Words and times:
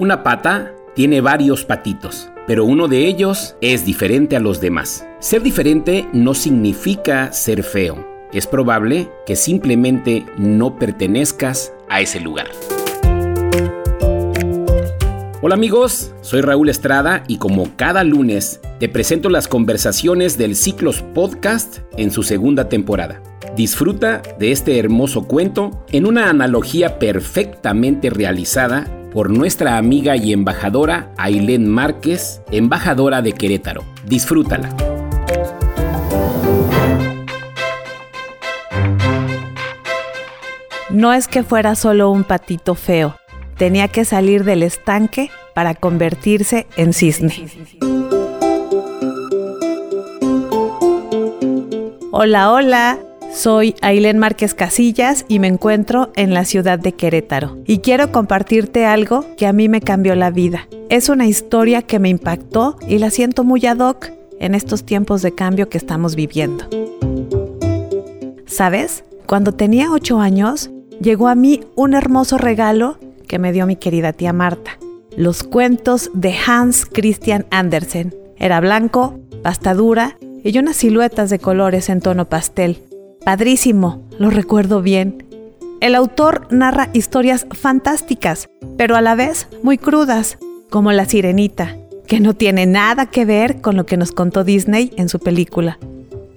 Una 0.00 0.22
pata 0.22 0.76
tiene 0.94 1.20
varios 1.20 1.64
patitos, 1.64 2.30
pero 2.46 2.64
uno 2.64 2.86
de 2.86 3.08
ellos 3.08 3.56
es 3.60 3.84
diferente 3.84 4.36
a 4.36 4.38
los 4.38 4.60
demás. 4.60 5.04
Ser 5.18 5.42
diferente 5.42 6.08
no 6.12 6.34
significa 6.34 7.32
ser 7.32 7.64
feo. 7.64 8.06
Es 8.32 8.46
probable 8.46 9.10
que 9.26 9.34
simplemente 9.34 10.24
no 10.36 10.78
pertenezcas 10.78 11.72
a 11.88 12.00
ese 12.00 12.20
lugar. 12.20 12.46
Hola 15.42 15.56
amigos, 15.56 16.14
soy 16.20 16.42
Raúl 16.42 16.68
Estrada 16.68 17.24
y 17.26 17.38
como 17.38 17.74
cada 17.74 18.04
lunes 18.04 18.60
te 18.78 18.88
presento 18.88 19.28
las 19.30 19.48
conversaciones 19.48 20.38
del 20.38 20.54
Ciclos 20.54 21.02
Podcast 21.02 21.78
en 21.96 22.12
su 22.12 22.22
segunda 22.22 22.68
temporada. 22.68 23.20
Disfruta 23.56 24.22
de 24.38 24.52
este 24.52 24.78
hermoso 24.78 25.26
cuento 25.26 25.84
en 25.90 26.06
una 26.06 26.30
analogía 26.30 27.00
perfectamente 27.00 28.10
realizada 28.10 28.86
por 29.12 29.30
nuestra 29.30 29.76
amiga 29.76 30.16
y 30.16 30.32
embajadora 30.32 31.12
Ailén 31.16 31.68
Márquez, 31.68 32.42
embajadora 32.50 33.22
de 33.22 33.32
Querétaro. 33.32 33.84
Disfrútala. 34.06 34.74
No 40.90 41.12
es 41.12 41.28
que 41.28 41.42
fuera 41.42 41.74
solo 41.74 42.10
un 42.10 42.24
patito 42.24 42.74
feo, 42.74 43.16
tenía 43.56 43.88
que 43.88 44.04
salir 44.04 44.44
del 44.44 44.62
estanque 44.62 45.30
para 45.54 45.74
convertirse 45.74 46.66
en 46.76 46.92
cisne. 46.92 47.46
Hola, 52.10 52.50
hola, 52.50 52.98
soy 53.38 53.76
Ailén 53.82 54.18
Márquez 54.18 54.52
Casillas 54.52 55.24
y 55.28 55.38
me 55.38 55.46
encuentro 55.46 56.10
en 56.16 56.34
la 56.34 56.44
ciudad 56.44 56.76
de 56.76 56.92
Querétaro. 56.92 57.56
Y 57.66 57.78
quiero 57.78 58.10
compartirte 58.10 58.84
algo 58.84 59.24
que 59.36 59.46
a 59.46 59.52
mí 59.52 59.68
me 59.68 59.80
cambió 59.80 60.16
la 60.16 60.30
vida. 60.30 60.66
Es 60.88 61.08
una 61.08 61.28
historia 61.28 61.82
que 61.82 62.00
me 62.00 62.08
impactó 62.08 62.76
y 62.88 62.98
la 62.98 63.10
siento 63.10 63.44
muy 63.44 63.64
ad 63.64 63.78
hoc 63.78 64.10
en 64.40 64.56
estos 64.56 64.84
tiempos 64.84 65.22
de 65.22 65.36
cambio 65.36 65.68
que 65.68 65.78
estamos 65.78 66.16
viviendo. 66.16 66.64
¿Sabes? 68.46 69.04
Cuando 69.26 69.52
tenía 69.52 69.92
8 69.92 70.18
años, 70.18 70.70
llegó 71.00 71.28
a 71.28 71.36
mí 71.36 71.60
un 71.76 71.94
hermoso 71.94 72.38
regalo 72.38 72.98
que 73.28 73.38
me 73.38 73.52
dio 73.52 73.66
mi 73.66 73.76
querida 73.76 74.12
tía 74.12 74.32
Marta. 74.32 74.78
Los 75.16 75.44
cuentos 75.44 76.10
de 76.12 76.34
Hans 76.44 76.86
Christian 76.86 77.46
Andersen. 77.50 78.16
Era 78.36 78.58
blanco, 78.60 79.20
pasta 79.44 79.74
dura 79.74 80.16
y 80.42 80.58
unas 80.58 80.76
siluetas 80.76 81.30
de 81.30 81.38
colores 81.38 81.88
en 81.88 82.00
tono 82.00 82.24
pastel. 82.24 82.87
Padrísimo, 83.24 84.02
lo 84.18 84.30
recuerdo 84.30 84.82
bien. 84.82 85.24
El 85.80 85.94
autor 85.94 86.48
narra 86.50 86.90
historias 86.92 87.46
fantásticas, 87.50 88.48
pero 88.76 88.96
a 88.96 89.00
la 89.00 89.14
vez 89.14 89.48
muy 89.62 89.78
crudas, 89.78 90.38
como 90.70 90.92
La 90.92 91.04
Sirenita, 91.04 91.76
que 92.06 92.20
no 92.20 92.34
tiene 92.34 92.66
nada 92.66 93.06
que 93.06 93.24
ver 93.24 93.60
con 93.60 93.76
lo 93.76 93.86
que 93.86 93.96
nos 93.96 94.12
contó 94.12 94.44
Disney 94.44 94.92
en 94.96 95.08
su 95.08 95.18
película. 95.18 95.78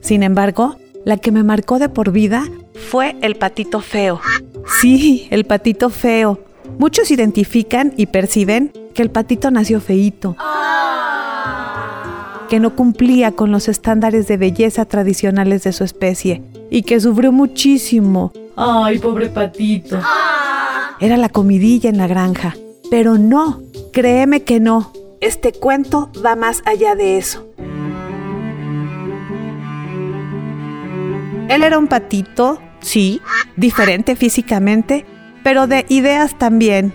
Sin 0.02 0.24
embargo, 0.24 0.78
la 1.06 1.18
que 1.18 1.32
me 1.32 1.44
marcó 1.44 1.80
de 1.80 1.90
por 1.90 2.12
vida 2.12 2.44
fue 2.90 3.16
El 3.22 3.36
Patito 3.36 3.80
Feo. 3.80 4.20
Sí, 4.80 5.28
el 5.32 5.46
Patito 5.46 5.90
Feo. 5.90 6.40
Muchos 6.78 7.12
identifican 7.12 7.94
y 7.98 8.08
perciben 8.08 8.72
que 8.94 9.02
el 9.02 9.09
patito 9.09 9.52
nació 9.52 9.80
feíto 9.82 10.36
que 12.52 12.59
no 12.59 12.75
cumplía 12.75 13.31
con 13.31 13.49
los 13.49 13.69
estándares 13.69 14.27
de 14.27 14.35
belleza 14.35 14.83
tradicionales 14.83 15.63
de 15.63 15.71
su 15.71 15.85
especie 15.85 16.44
y 16.69 16.83
que 16.83 16.99
sufrió 16.99 17.31
muchísimo. 17.31 18.33
Ay, 18.57 18.99
pobre 18.99 19.30
patito. 19.30 19.97
Era 20.99 21.16
la 21.16 21.29
comidilla 21.29 21.89
en 21.89 21.97
la 21.97 22.07
granja. 22.07 22.57
Pero 22.89 23.17
no, 23.17 23.61
créeme 23.94 24.44
que 24.44 24.59
no. 24.59 24.91
Este 25.22 25.53
cuento 25.53 26.11
va 26.25 26.35
más 26.35 26.61
allá 26.66 26.94
de 26.94 27.17
eso. 27.17 27.47
Él 31.47 31.63
era 31.63 31.78
un 31.78 31.88
patito, 31.88 32.59
sí, 32.81 33.22
diferente 33.56 34.17
físicamente, 34.17 35.06
pero 35.41 35.67
de 35.67 35.85
ideas 35.88 36.38
también. 36.38 36.94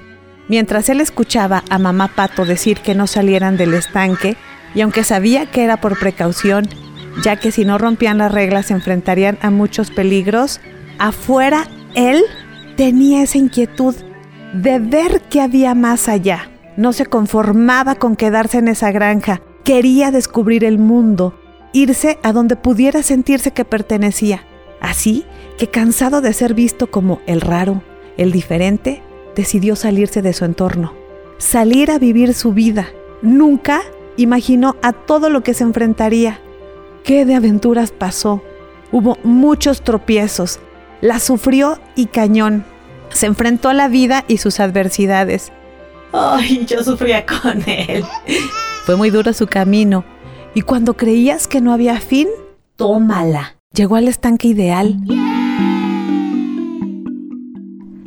Mientras 0.49 0.91
él 0.91 1.01
escuchaba 1.01 1.65
a 1.71 1.79
mamá 1.79 2.09
pato 2.09 2.45
decir 2.45 2.81
que 2.81 2.95
no 2.95 3.07
salieran 3.07 3.57
del 3.57 3.73
estanque, 3.73 4.37
y 4.77 4.83
aunque 4.83 5.05
sabía 5.05 5.47
que 5.47 5.65
era 5.65 5.81
por 5.81 5.99
precaución, 5.99 6.69
ya 7.23 7.37
que 7.37 7.51
si 7.51 7.65
no 7.65 7.79
rompían 7.79 8.19
las 8.19 8.31
reglas 8.31 8.67
se 8.67 8.75
enfrentarían 8.75 9.39
a 9.41 9.51
muchos 9.51 9.91
peligros, 9.91 10.61
afuera 10.99 11.67
él 11.95 12.23
tenía 12.77 13.23
esa 13.23 13.39
inquietud 13.39 13.97
de 14.53 14.79
ver 14.79 15.23
qué 15.31 15.41
había 15.41 15.75
más 15.75 16.11
allá. 16.11 16.51
No 16.77 16.93
se 16.93 17.07
conformaba 17.07 17.95
con 17.95 18.17
quedarse 18.17 18.59
en 18.59 18.69
esa 18.69 18.93
granja, 18.93 19.41
quería 19.65 20.11
descubrir 20.11 20.63
el 20.63 20.79
mundo, 20.79 21.41
irse 21.73 22.19
a 22.23 22.35
donde 22.35 22.55
pudiera 22.55 23.03
sentirse 23.03 23.53
que 23.53 23.65
pertenecía. 23.65 24.45
Así 24.83 25.25
que 25.57 25.69
cansado 25.69 26.21
de 26.21 26.35
ser 26.35 26.53
visto 26.53 26.91
como 26.91 27.23
el 27.27 27.41
raro, 27.41 27.83
el 28.19 28.31
diferente, 28.31 29.03
decidió 29.35 29.75
salirse 29.75 30.21
de 30.21 30.35
su 30.35 30.45
entorno, 30.45 30.93
salir 31.39 31.91
a 31.91 31.99
vivir 31.99 32.35
su 32.35 32.53
vida. 32.53 32.89
Nunca 33.23 33.81
imaginó 34.17 34.77
a 34.83 34.93
todo 34.93 35.31
lo 35.31 35.43
que 35.43 35.55
se 35.55 35.65
enfrentaría. 35.65 36.41
¿Qué 37.05 37.25
de 37.25 37.35
aventuras 37.35 37.93
pasó? 37.93 38.43
Hubo 38.93 39.19
muchos 39.23 39.83
tropiezos, 39.83 40.61
la 41.01 41.19
sufrió 41.19 41.79
y 41.95 42.07
cañón. 42.07 42.65
Se 43.11 43.27
enfrentó 43.27 43.69
a 43.69 43.75
la 43.75 43.89
vida 43.89 44.25
y 44.29 44.39
sus 44.39 44.61
adversidades. 44.61 45.53
Ay, 46.13 46.65
yo 46.67 46.83
sufría 46.83 47.25
con 47.27 47.63
él. 47.67 48.05
Fue 48.85 48.97
muy 48.97 49.11
duro 49.11 49.33
su 49.33 49.47
camino. 49.47 50.05
Y 50.55 50.63
cuando 50.63 50.95
creías 50.95 51.47
que 51.47 51.61
no 51.61 51.73
había 51.73 52.01
fin, 52.01 52.29
tómala. 52.77 53.57
Llegó 53.73 53.97
al 53.97 54.09
estanque 54.09 54.49
ideal. 54.49 54.97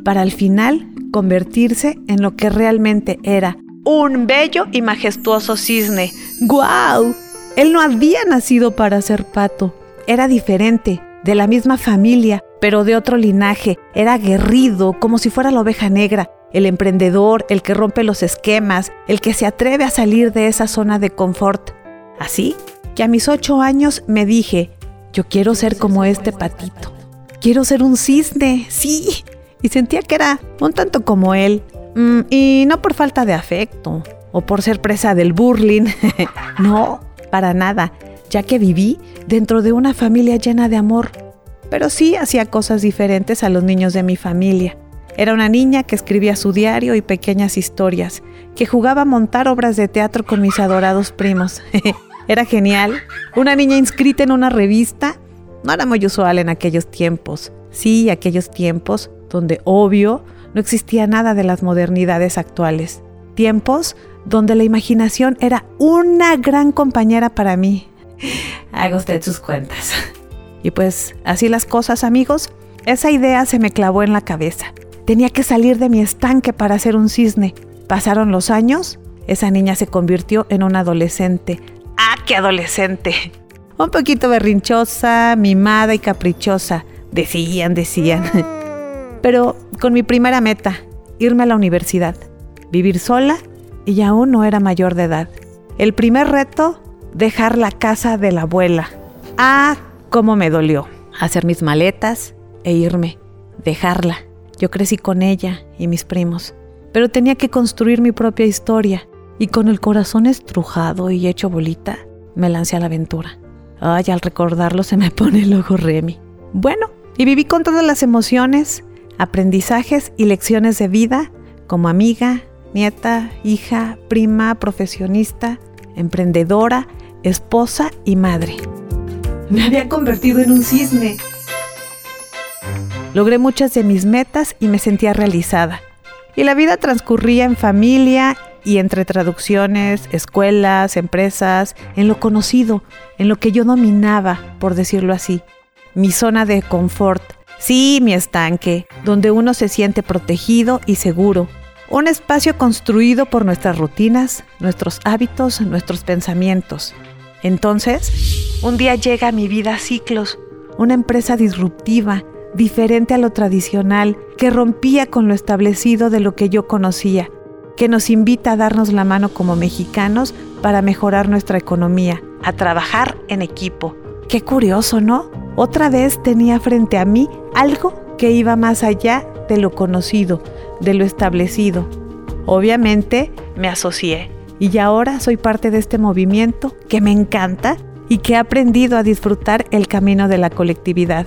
Para 0.04 0.22
al 0.22 0.32
final 0.32 0.88
convertirse 1.12 1.98
en 2.08 2.22
lo 2.22 2.34
que 2.34 2.50
realmente 2.50 3.18
era, 3.22 3.56
un 3.84 4.26
bello 4.26 4.66
y 4.72 4.82
majestuoso 4.82 5.56
cisne. 5.56 6.12
¡Guau! 6.40 7.14
Él 7.56 7.72
no 7.72 7.80
había 7.80 8.24
nacido 8.24 8.72
para 8.72 9.00
ser 9.02 9.24
pato. 9.24 9.74
Era 10.06 10.28
diferente, 10.28 11.02
de 11.24 11.34
la 11.34 11.46
misma 11.46 11.78
familia, 11.78 12.42
pero 12.60 12.84
de 12.84 12.96
otro 12.96 13.16
linaje. 13.16 13.78
Era 13.94 14.14
aguerrido, 14.14 14.94
como 14.98 15.18
si 15.18 15.30
fuera 15.30 15.50
la 15.50 15.60
oveja 15.60 15.88
negra, 15.88 16.30
el 16.52 16.66
emprendedor, 16.66 17.46
el 17.48 17.62
que 17.62 17.74
rompe 17.74 18.04
los 18.04 18.22
esquemas, 18.22 18.92
el 19.08 19.20
que 19.20 19.34
se 19.34 19.46
atreve 19.46 19.84
a 19.84 19.90
salir 19.90 20.32
de 20.32 20.46
esa 20.46 20.66
zona 20.66 20.98
de 20.98 21.10
confort. 21.10 21.70
Así 22.18 22.56
que 22.94 23.02
a 23.02 23.08
mis 23.08 23.28
ocho 23.28 23.60
años 23.60 24.04
me 24.06 24.26
dije, 24.26 24.70
yo 25.12 25.24
quiero 25.24 25.54
ser 25.54 25.76
como 25.76 26.04
este 26.04 26.32
patito. 26.32 26.92
Quiero 27.40 27.64
ser 27.64 27.82
un 27.82 27.96
cisne, 27.96 28.66
sí. 28.68 29.24
Y 29.62 29.68
sentía 29.68 30.02
que 30.02 30.14
era 30.14 30.40
un 30.60 30.72
tanto 30.72 31.04
como 31.04 31.34
él, 31.34 31.62
Mm, 31.94 32.20
y 32.30 32.64
no 32.68 32.82
por 32.82 32.94
falta 32.94 33.24
de 33.24 33.32
afecto 33.32 34.02
o 34.32 34.42
por 34.42 34.62
ser 34.62 34.80
presa 34.80 35.14
del 35.14 35.32
burling, 35.32 35.86
no, 36.58 37.00
para 37.30 37.54
nada, 37.54 37.92
ya 38.30 38.42
que 38.42 38.58
viví 38.58 38.98
dentro 39.26 39.62
de 39.62 39.72
una 39.72 39.94
familia 39.94 40.36
llena 40.36 40.68
de 40.68 40.76
amor, 40.76 41.10
pero 41.68 41.90
sí 41.90 42.16
hacía 42.16 42.46
cosas 42.46 42.82
diferentes 42.82 43.42
a 43.42 43.48
los 43.48 43.62
niños 43.64 43.92
de 43.92 44.02
mi 44.02 44.16
familia. 44.16 44.76
Era 45.16 45.34
una 45.34 45.48
niña 45.48 45.82
que 45.82 45.96
escribía 45.96 46.36
su 46.36 46.52
diario 46.52 46.94
y 46.94 47.02
pequeñas 47.02 47.58
historias, 47.58 48.22
que 48.54 48.66
jugaba 48.66 49.02
a 49.02 49.04
montar 49.04 49.48
obras 49.48 49.76
de 49.76 49.88
teatro 49.88 50.24
con 50.24 50.40
mis 50.40 50.58
adorados 50.58 51.12
primos. 51.12 51.62
era 52.28 52.44
genial. 52.44 52.94
Una 53.36 53.56
niña 53.56 53.76
inscrita 53.76 54.22
en 54.22 54.32
una 54.32 54.50
revista 54.50 55.16
no 55.64 55.72
era 55.72 55.84
muy 55.86 56.04
usual 56.06 56.38
en 56.38 56.48
aquellos 56.48 56.90
tiempos. 56.90 57.52
Sí, 57.70 58.08
aquellos 58.10 58.50
tiempos 58.50 59.10
donde, 59.28 59.60
obvio, 59.64 60.24
no 60.54 60.60
existía 60.60 61.06
nada 61.06 61.34
de 61.34 61.44
las 61.44 61.62
modernidades 61.62 62.38
actuales. 62.38 63.02
Tiempos 63.34 63.96
donde 64.24 64.54
la 64.54 64.64
imaginación 64.64 65.36
era 65.40 65.64
una 65.78 66.36
gran 66.36 66.72
compañera 66.72 67.30
para 67.30 67.56
mí. 67.56 67.88
Haga 68.72 68.96
usted 68.96 69.22
sus 69.22 69.40
cuentas. 69.40 69.92
Y 70.62 70.72
pues 70.72 71.14
así 71.24 71.48
las 71.48 71.64
cosas, 71.64 72.04
amigos, 72.04 72.50
esa 72.84 73.10
idea 73.10 73.46
se 73.46 73.58
me 73.58 73.70
clavó 73.70 74.02
en 74.02 74.12
la 74.12 74.20
cabeza. 74.20 74.74
Tenía 75.06 75.30
que 75.30 75.42
salir 75.42 75.78
de 75.78 75.88
mi 75.88 76.00
estanque 76.00 76.52
para 76.52 76.78
ser 76.78 76.96
un 76.96 77.08
cisne. 77.08 77.54
Pasaron 77.88 78.30
los 78.30 78.50
años, 78.50 78.98
esa 79.26 79.50
niña 79.50 79.74
se 79.74 79.86
convirtió 79.86 80.46
en 80.50 80.62
una 80.62 80.80
adolescente. 80.80 81.62
¡Ah, 81.96 82.16
qué 82.26 82.36
adolescente! 82.36 83.14
Un 83.78 83.90
poquito 83.90 84.28
berrinchosa, 84.28 85.34
mimada 85.38 85.94
y 85.94 85.98
caprichosa. 85.98 86.84
Decían, 87.10 87.72
decían. 87.72 88.22
Pero 89.22 89.56
con 89.80 89.92
mi 89.92 90.02
primera 90.02 90.40
meta, 90.40 90.76
irme 91.18 91.42
a 91.42 91.46
la 91.46 91.56
universidad, 91.56 92.16
vivir 92.70 92.98
sola 92.98 93.36
y 93.84 94.02
aún 94.02 94.30
no 94.30 94.44
era 94.44 94.60
mayor 94.60 94.94
de 94.94 95.04
edad. 95.04 95.28
El 95.78 95.94
primer 95.94 96.28
reto, 96.28 96.80
dejar 97.14 97.58
la 97.58 97.70
casa 97.70 98.18
de 98.18 98.32
la 98.32 98.42
abuela. 98.42 98.90
Ah, 99.38 99.76
cómo 100.10 100.36
me 100.36 100.50
dolió. 100.50 100.86
Hacer 101.18 101.44
mis 101.44 101.62
maletas 101.62 102.34
e 102.64 102.72
irme, 102.72 103.18
dejarla. 103.64 104.18
Yo 104.58 104.70
crecí 104.70 104.96
con 104.96 105.22
ella 105.22 105.62
y 105.78 105.86
mis 105.88 106.04
primos. 106.04 106.54
pero 106.92 107.08
tenía 107.08 107.36
que 107.36 107.50
construir 107.50 108.00
mi 108.00 108.12
propia 108.12 108.46
historia. 108.46 109.06
Y 109.38 109.46
con 109.46 109.68
el 109.68 109.80
corazón 109.80 110.26
estrujado 110.26 111.10
y 111.10 111.26
hecho 111.26 111.48
bolita, 111.48 111.98
me 112.34 112.48
lancé 112.50 112.76
a 112.76 112.80
la 112.80 112.86
aventura. 112.86 113.38
Ay, 113.80 114.04
al 114.08 114.20
recordarlo 114.20 114.82
se 114.82 114.96
me 114.96 115.10
pone 115.12 115.42
el 115.42 115.54
ojo 115.54 115.76
Remy. 115.76 116.18
Bueno, 116.52 116.90
y 117.16 117.24
viví 117.24 117.44
con 117.44 117.62
todas 117.62 117.84
las 117.84 118.02
emociones, 118.02 118.84
aprendizajes 119.20 120.12
y 120.16 120.24
lecciones 120.24 120.78
de 120.78 120.88
vida 120.88 121.30
como 121.66 121.90
amiga, 121.90 122.40
nieta, 122.72 123.30
hija, 123.44 123.98
prima, 124.08 124.54
profesionista, 124.54 125.60
emprendedora, 125.94 126.88
esposa 127.22 127.90
y 128.06 128.16
madre. 128.16 128.56
Me 129.50 129.64
había 129.64 129.90
convertido 129.90 130.40
en 130.40 130.50
un 130.50 130.62
cisne. 130.62 131.18
Logré 133.12 133.36
muchas 133.36 133.74
de 133.74 133.84
mis 133.84 134.06
metas 134.06 134.56
y 134.58 134.68
me 134.68 134.78
sentía 134.78 135.12
realizada. 135.12 135.82
Y 136.34 136.44
la 136.44 136.54
vida 136.54 136.78
transcurría 136.78 137.44
en 137.44 137.56
familia 137.56 138.38
y 138.64 138.78
entre 138.78 139.04
traducciones, 139.04 140.08
escuelas, 140.12 140.96
empresas, 140.96 141.76
en 141.94 142.08
lo 142.08 142.18
conocido, 142.18 142.82
en 143.18 143.28
lo 143.28 143.36
que 143.36 143.52
yo 143.52 143.64
dominaba, 143.64 144.56
por 144.58 144.74
decirlo 144.74 145.12
así. 145.12 145.42
Mi 145.94 146.10
zona 146.10 146.46
de 146.46 146.62
confort. 146.62 147.39
Sí, 147.60 148.00
mi 148.02 148.14
estanque, 148.14 148.86
donde 149.04 149.30
uno 149.30 149.52
se 149.52 149.68
siente 149.68 150.02
protegido 150.02 150.80
y 150.86 150.94
seguro. 150.94 151.46
Un 151.90 152.08
espacio 152.08 152.56
construido 152.56 153.26
por 153.26 153.44
nuestras 153.44 153.76
rutinas, 153.76 154.44
nuestros 154.60 154.98
hábitos, 155.04 155.60
nuestros 155.60 156.02
pensamientos. 156.02 156.94
Entonces, 157.42 158.58
un 158.62 158.78
día 158.78 158.94
llega 158.94 159.28
a 159.28 159.32
mi 159.32 159.46
vida 159.46 159.76
Ciclos, 159.76 160.38
una 160.78 160.94
empresa 160.94 161.36
disruptiva, 161.36 162.24
diferente 162.54 163.12
a 163.12 163.18
lo 163.18 163.30
tradicional, 163.30 164.16
que 164.38 164.48
rompía 164.48 165.06
con 165.06 165.28
lo 165.28 165.34
establecido 165.34 166.08
de 166.08 166.20
lo 166.20 166.34
que 166.34 166.48
yo 166.48 166.66
conocía, 166.66 167.28
que 167.76 167.88
nos 167.88 168.08
invita 168.08 168.52
a 168.52 168.56
darnos 168.56 168.90
la 168.90 169.04
mano 169.04 169.28
como 169.28 169.54
mexicanos 169.54 170.34
para 170.62 170.80
mejorar 170.80 171.28
nuestra 171.28 171.58
economía, 171.58 172.22
a 172.42 172.54
trabajar 172.54 173.18
en 173.28 173.42
equipo. 173.42 173.96
Qué 174.28 174.40
curioso, 174.40 175.02
¿no? 175.02 175.30
Otra 175.62 175.90
vez 175.90 176.22
tenía 176.22 176.58
frente 176.58 176.96
a 176.96 177.04
mí 177.04 177.28
algo 177.54 177.92
que 178.16 178.30
iba 178.30 178.56
más 178.56 178.82
allá 178.82 179.26
de 179.46 179.58
lo 179.58 179.72
conocido, 179.72 180.42
de 180.80 180.94
lo 180.94 181.04
establecido. 181.04 181.86
Obviamente 182.46 183.30
me 183.56 183.68
asocié 183.68 184.30
y 184.58 184.78
ahora 184.78 185.20
soy 185.20 185.36
parte 185.36 185.70
de 185.70 185.76
este 185.76 185.98
movimiento 185.98 186.74
que 186.88 187.02
me 187.02 187.12
encanta 187.12 187.76
y 188.08 188.18
que 188.18 188.32
he 188.32 188.36
aprendido 188.36 188.96
a 188.96 189.02
disfrutar 189.02 189.66
el 189.70 189.86
camino 189.86 190.28
de 190.28 190.38
la 190.38 190.48
colectividad. 190.48 191.26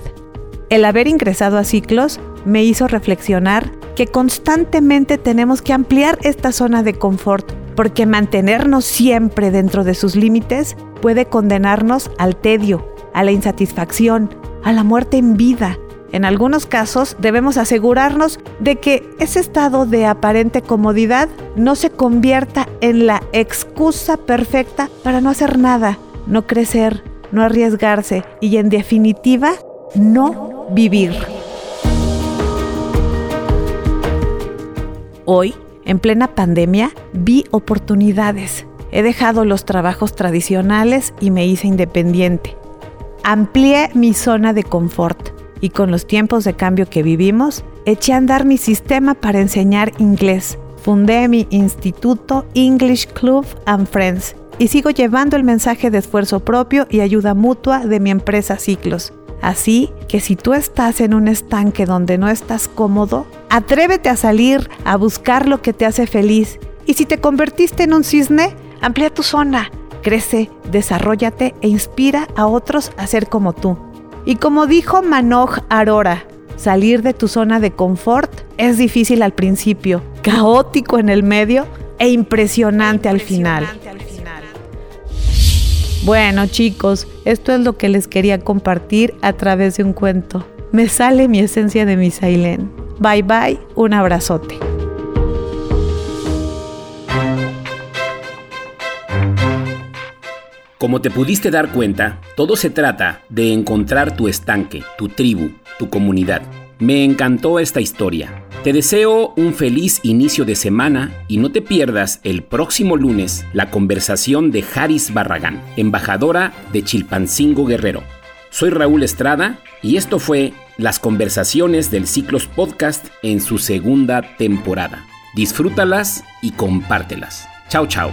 El 0.68 0.84
haber 0.84 1.06
ingresado 1.06 1.56
a 1.56 1.62
ciclos 1.62 2.18
me 2.44 2.64
hizo 2.64 2.88
reflexionar 2.88 3.70
que 3.94 4.08
constantemente 4.08 5.16
tenemos 5.16 5.62
que 5.62 5.74
ampliar 5.74 6.18
esta 6.24 6.50
zona 6.50 6.82
de 6.82 6.94
confort, 6.94 7.52
porque 7.76 8.04
mantenernos 8.04 8.84
siempre 8.84 9.52
dentro 9.52 9.84
de 9.84 9.94
sus 9.94 10.16
límites 10.16 10.76
puede 11.00 11.26
condenarnos 11.26 12.10
al 12.18 12.34
tedio, 12.34 12.93
a 13.14 13.24
la 13.24 13.32
insatisfacción, 13.32 14.28
a 14.62 14.72
la 14.72 14.84
muerte 14.84 15.16
en 15.16 15.36
vida. 15.36 15.78
En 16.12 16.24
algunos 16.24 16.66
casos 16.66 17.16
debemos 17.18 17.56
asegurarnos 17.56 18.38
de 18.60 18.76
que 18.76 19.08
ese 19.18 19.40
estado 19.40 19.86
de 19.86 20.06
aparente 20.06 20.62
comodidad 20.62 21.28
no 21.56 21.74
se 21.74 21.90
convierta 21.90 22.68
en 22.80 23.06
la 23.06 23.22
excusa 23.32 24.16
perfecta 24.16 24.90
para 25.02 25.20
no 25.20 25.30
hacer 25.30 25.58
nada, 25.58 25.98
no 26.26 26.46
crecer, 26.46 27.02
no 27.32 27.42
arriesgarse 27.42 28.24
y 28.40 28.58
en 28.58 28.68
definitiva 28.68 29.54
no 29.96 30.66
vivir. 30.70 31.12
Hoy, 35.24 35.54
en 35.84 35.98
plena 35.98 36.34
pandemia, 36.34 36.90
vi 37.12 37.44
oportunidades. 37.50 38.66
He 38.92 39.02
dejado 39.02 39.44
los 39.44 39.64
trabajos 39.64 40.14
tradicionales 40.14 41.14
y 41.18 41.30
me 41.30 41.46
hice 41.46 41.66
independiente. 41.66 42.56
Amplié 43.26 43.88
mi 43.94 44.12
zona 44.12 44.52
de 44.52 44.64
confort 44.64 45.30
y 45.62 45.70
con 45.70 45.90
los 45.90 46.06
tiempos 46.06 46.44
de 46.44 46.52
cambio 46.52 46.90
que 46.90 47.02
vivimos, 47.02 47.64
eché 47.86 48.12
a 48.12 48.18
andar 48.18 48.44
mi 48.44 48.58
sistema 48.58 49.14
para 49.14 49.40
enseñar 49.40 49.92
inglés. 49.96 50.58
Fundé 50.82 51.26
mi 51.26 51.46
instituto 51.48 52.44
English 52.52 53.06
Club 53.14 53.46
and 53.64 53.88
Friends 53.88 54.36
y 54.58 54.68
sigo 54.68 54.90
llevando 54.90 55.36
el 55.36 55.42
mensaje 55.42 55.90
de 55.90 55.98
esfuerzo 55.98 56.40
propio 56.40 56.86
y 56.90 57.00
ayuda 57.00 57.32
mutua 57.32 57.86
de 57.86 57.98
mi 57.98 58.10
empresa 58.10 58.58
Ciclos. 58.58 59.14
Así 59.40 59.90
que 60.06 60.20
si 60.20 60.36
tú 60.36 60.52
estás 60.52 61.00
en 61.00 61.14
un 61.14 61.26
estanque 61.26 61.86
donde 61.86 62.18
no 62.18 62.28
estás 62.28 62.68
cómodo, 62.68 63.26
atrévete 63.48 64.10
a 64.10 64.16
salir 64.16 64.68
a 64.84 64.96
buscar 64.98 65.48
lo 65.48 65.62
que 65.62 65.72
te 65.72 65.86
hace 65.86 66.06
feliz. 66.06 66.58
Y 66.84 66.92
si 66.92 67.06
te 67.06 67.22
convertiste 67.22 67.84
en 67.84 67.94
un 67.94 68.04
cisne, 68.04 68.54
amplía 68.82 69.08
tu 69.08 69.22
zona, 69.22 69.70
crece, 70.04 70.50
desarrollate 70.70 71.54
e 71.62 71.66
inspira 71.66 72.28
a 72.36 72.46
otros 72.46 72.92
a 72.96 73.08
ser 73.08 73.26
como 73.26 73.52
tú. 73.52 73.76
Y 74.24 74.36
como 74.36 74.68
dijo 74.68 75.02
Manoj 75.02 75.58
Arora, 75.68 76.24
salir 76.56 77.02
de 77.02 77.14
tu 77.14 77.26
zona 77.26 77.58
de 77.58 77.72
confort 77.72 78.30
es 78.56 78.78
difícil 78.78 79.22
al 79.22 79.32
principio, 79.32 80.02
caótico 80.22 80.98
en 80.98 81.08
el 81.08 81.24
medio 81.24 81.66
e 81.98 82.10
impresionante, 82.10 83.08
al 83.08 83.20
final. 83.20 83.66
Bueno 86.04 86.46
chicos, 86.46 87.08
esto 87.24 87.52
es 87.52 87.60
lo 87.60 87.78
que 87.78 87.88
les 87.88 88.06
quería 88.06 88.38
compartir 88.38 89.14
a 89.22 89.32
través 89.32 89.78
de 89.78 89.84
un 89.84 89.94
cuento. 89.94 90.46
Me 90.70 90.88
sale 90.88 91.28
mi 91.28 91.38
esencia 91.38 91.86
de 91.86 91.96
mi. 91.96 92.12
Bye 92.98 93.22
bye, 93.22 93.58
un 93.74 93.94
abrazote. 93.94 94.73
Como 100.84 101.00
te 101.00 101.10
pudiste 101.10 101.50
dar 101.50 101.72
cuenta, 101.72 102.20
todo 102.36 102.56
se 102.56 102.68
trata 102.68 103.22
de 103.30 103.54
encontrar 103.54 104.18
tu 104.18 104.28
estanque, 104.28 104.82
tu 104.98 105.08
tribu, 105.08 105.52
tu 105.78 105.88
comunidad. 105.88 106.42
Me 106.78 107.04
encantó 107.04 107.58
esta 107.58 107.80
historia. 107.80 108.44
Te 108.64 108.74
deseo 108.74 109.32
un 109.34 109.54
feliz 109.54 110.00
inicio 110.02 110.44
de 110.44 110.54
semana 110.54 111.24
y 111.26 111.38
no 111.38 111.50
te 111.50 111.62
pierdas 111.62 112.20
el 112.22 112.42
próximo 112.42 112.98
lunes 112.98 113.46
la 113.54 113.70
conversación 113.70 114.50
de 114.50 114.62
Haris 114.74 115.14
Barragán, 115.14 115.62
embajadora 115.78 116.52
de 116.74 116.84
Chilpancingo 116.84 117.64
Guerrero. 117.64 118.02
Soy 118.50 118.68
Raúl 118.68 119.04
Estrada 119.04 119.60
y 119.80 119.96
esto 119.96 120.18
fue 120.18 120.52
Las 120.76 120.98
conversaciones 120.98 121.90
del 121.90 122.06
Ciclos 122.06 122.44
Podcast 122.44 123.06
en 123.22 123.40
su 123.40 123.56
segunda 123.56 124.36
temporada. 124.36 125.06
Disfrútalas 125.34 126.24
y 126.42 126.50
compártelas. 126.50 127.48
Chao, 127.70 127.86
chao. 127.86 128.12